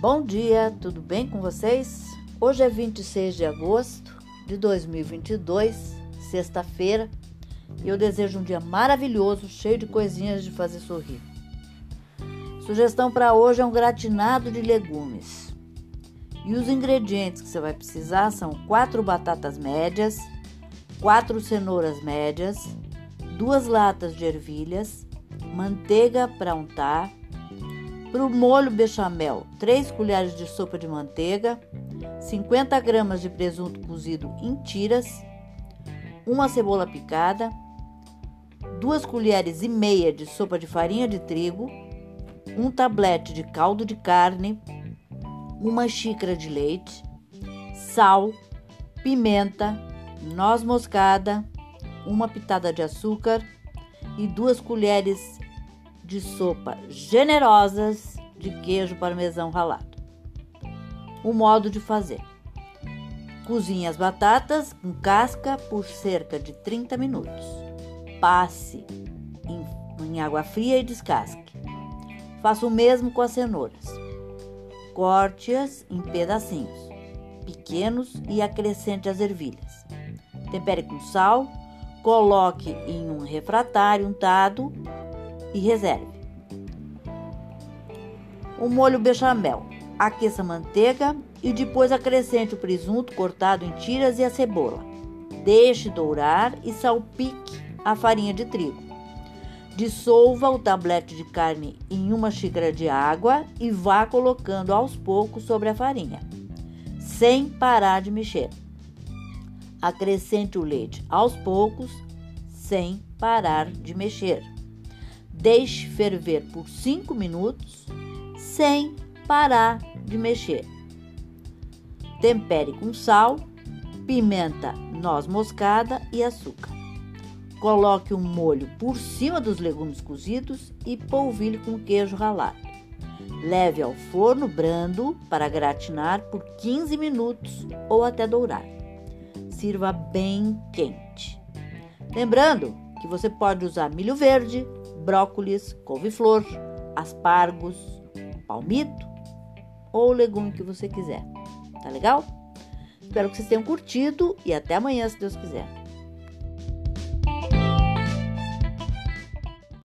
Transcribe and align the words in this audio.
Bom 0.00 0.22
dia, 0.22 0.72
tudo 0.80 1.00
bem 1.00 1.26
com 1.26 1.40
vocês? 1.40 2.16
Hoje 2.40 2.62
é 2.62 2.68
26 2.68 3.34
de 3.34 3.44
agosto 3.44 4.16
de 4.46 4.56
2022, 4.56 5.96
sexta-feira, 6.30 7.10
e 7.82 7.88
eu 7.88 7.98
desejo 7.98 8.38
um 8.38 8.44
dia 8.44 8.60
maravilhoso, 8.60 9.48
cheio 9.48 9.76
de 9.76 9.86
coisinhas 9.86 10.44
de 10.44 10.52
fazer 10.52 10.78
sorrir. 10.78 11.20
Sugestão 12.64 13.10
para 13.10 13.34
hoje 13.34 13.60
é 13.60 13.66
um 13.66 13.72
gratinado 13.72 14.52
de 14.52 14.62
legumes. 14.62 15.52
E 16.46 16.54
os 16.54 16.68
ingredientes 16.68 17.42
que 17.42 17.48
você 17.48 17.58
vai 17.58 17.74
precisar 17.74 18.30
são 18.30 18.50
quatro 18.68 19.02
batatas 19.02 19.58
médias, 19.58 20.16
quatro 21.00 21.40
cenouras 21.40 22.00
médias, 22.04 22.68
duas 23.36 23.66
latas 23.66 24.14
de 24.14 24.24
ervilhas, 24.24 25.04
manteiga 25.56 26.28
para 26.28 26.54
untar, 26.54 27.17
para 28.10 28.24
o 28.24 28.30
molho 28.30 28.70
bechamel, 28.70 29.46
3 29.58 29.90
colheres 29.90 30.36
de 30.36 30.46
sopa 30.46 30.78
de 30.78 30.88
manteiga, 30.88 31.60
50 32.20 32.78
gramas 32.80 33.20
de 33.20 33.28
presunto 33.28 33.80
cozido 33.80 34.34
em 34.40 34.54
tiras, 34.62 35.22
uma 36.26 36.48
cebola 36.48 36.86
picada, 36.86 37.50
2 38.80 39.04
colheres 39.04 39.62
e 39.62 39.68
meia 39.68 40.12
de 40.12 40.26
sopa 40.26 40.58
de 40.58 40.66
farinha 40.66 41.06
de 41.06 41.18
trigo, 41.18 41.70
um 42.56 42.70
tablete 42.70 43.32
de 43.32 43.44
caldo 43.44 43.84
de 43.84 43.96
carne, 43.96 44.60
uma 45.60 45.88
xícara 45.88 46.36
de 46.36 46.48
leite, 46.48 47.02
sal, 47.74 48.32
pimenta, 49.02 49.78
noz 50.34 50.62
moscada, 50.62 51.44
uma 52.06 52.28
pitada 52.28 52.72
de 52.72 52.82
açúcar 52.82 53.44
e 54.16 54.26
duas 54.26 54.60
colheres 54.60 55.38
de 56.08 56.22
sopa 56.22 56.78
generosas 56.88 58.16
de 58.38 58.50
queijo 58.62 58.96
parmesão 58.96 59.50
ralado. 59.50 59.98
O 61.22 61.34
modo 61.34 61.68
de 61.68 61.78
fazer: 61.78 62.22
cozinhe 63.46 63.86
as 63.86 63.98
batatas 63.98 64.72
com 64.72 64.94
casca 64.94 65.58
por 65.68 65.84
cerca 65.84 66.40
de 66.40 66.54
30 66.54 66.96
minutos. 66.96 67.44
Passe 68.18 68.86
em, 69.46 69.66
em 70.02 70.20
água 70.22 70.42
fria 70.42 70.78
e 70.78 70.82
descasque. 70.82 71.52
Faça 72.40 72.66
o 72.66 72.70
mesmo 72.70 73.10
com 73.10 73.20
as 73.20 73.32
cenouras. 73.32 73.84
Corte-as 74.94 75.84
em 75.90 76.00
pedacinhos 76.00 76.88
pequenos 77.44 78.14
e 78.28 78.40
acrescente 78.40 79.08
as 79.08 79.20
ervilhas. 79.20 79.84
Tempere 80.50 80.82
com 80.82 81.00
sal, 81.00 81.46
coloque 82.02 82.70
em 82.86 83.10
um 83.10 83.20
refratário 83.20 84.06
untado 84.06 84.72
e 85.54 85.58
reserve. 85.58 86.06
O 88.58 88.68
molho 88.68 88.98
bechamel. 88.98 89.64
Aqueça 89.98 90.42
a 90.42 90.44
manteiga 90.44 91.16
e 91.42 91.52
depois 91.52 91.90
acrescente 91.90 92.54
o 92.54 92.58
presunto 92.58 93.14
cortado 93.14 93.64
em 93.64 93.72
tiras 93.72 94.18
e 94.18 94.24
a 94.24 94.30
cebola. 94.30 94.84
Deixe 95.44 95.90
dourar 95.90 96.54
e 96.64 96.72
salpique 96.72 97.60
a 97.84 97.96
farinha 97.96 98.34
de 98.34 98.44
trigo. 98.44 98.82
Dissolva 99.76 100.50
o 100.50 100.58
tablete 100.58 101.16
de 101.16 101.24
carne 101.24 101.78
em 101.88 102.12
uma 102.12 102.30
xícara 102.30 102.72
de 102.72 102.88
água 102.88 103.44
e 103.60 103.70
vá 103.70 104.04
colocando 104.06 104.74
aos 104.74 104.96
poucos 104.96 105.44
sobre 105.44 105.68
a 105.68 105.74
farinha, 105.74 106.20
sem 106.98 107.48
parar 107.48 108.02
de 108.02 108.10
mexer. 108.10 108.50
Acrescente 109.80 110.58
o 110.58 110.62
leite 110.62 111.04
aos 111.08 111.36
poucos, 111.36 111.92
sem 112.48 113.00
parar 113.18 113.70
de 113.70 113.94
mexer. 113.94 114.57
Deixe 115.40 115.86
ferver 115.86 116.42
por 116.52 116.68
5 116.68 117.14
minutos 117.14 117.86
sem 118.36 118.96
parar 119.26 119.78
de 120.04 120.18
mexer. 120.18 120.64
Tempere 122.20 122.72
com 122.72 122.92
sal, 122.92 123.36
pimenta, 124.04 124.72
noz 124.72 125.28
moscada 125.28 126.02
e 126.12 126.24
açúcar. 126.24 126.72
Coloque 127.60 128.12
o 128.12 128.16
um 128.16 128.20
molho 128.20 128.68
por 128.78 128.96
cima 128.96 129.40
dos 129.40 129.58
legumes 129.58 130.00
cozidos 130.00 130.72
e 130.84 130.96
polvilhe 130.96 131.58
com 131.58 131.78
queijo 131.78 132.16
ralado. 132.16 132.58
Leve 133.44 133.82
ao 133.82 133.94
forno 133.94 134.48
brando 134.48 135.16
para 135.30 135.48
gratinar 135.48 136.20
por 136.30 136.42
15 136.56 136.96
minutos 136.96 137.66
ou 137.88 138.02
até 138.02 138.26
dourar. 138.26 138.64
Sirva 139.50 139.92
bem 139.92 140.60
quente. 140.72 141.40
Lembrando 142.14 142.74
que 143.00 143.06
você 143.06 143.30
pode 143.30 143.64
usar 143.64 143.90
milho 143.90 144.16
verde, 144.16 144.66
brócolis, 145.04 145.72
couve-flor, 145.84 146.44
aspargos, 146.96 147.76
palmito 148.46 149.06
ou 149.92 150.10
o 150.10 150.12
legume 150.12 150.52
que 150.52 150.62
você 150.62 150.88
quiser. 150.88 151.22
Tá 151.82 151.90
legal? 151.90 152.24
Espero 153.00 153.30
que 153.30 153.36
vocês 153.36 153.48
tenham 153.48 153.62
curtido 153.62 154.36
e 154.44 154.52
até 154.52 154.74
amanhã, 154.74 155.08
se 155.08 155.18
Deus 155.18 155.34
quiser. 155.36 155.66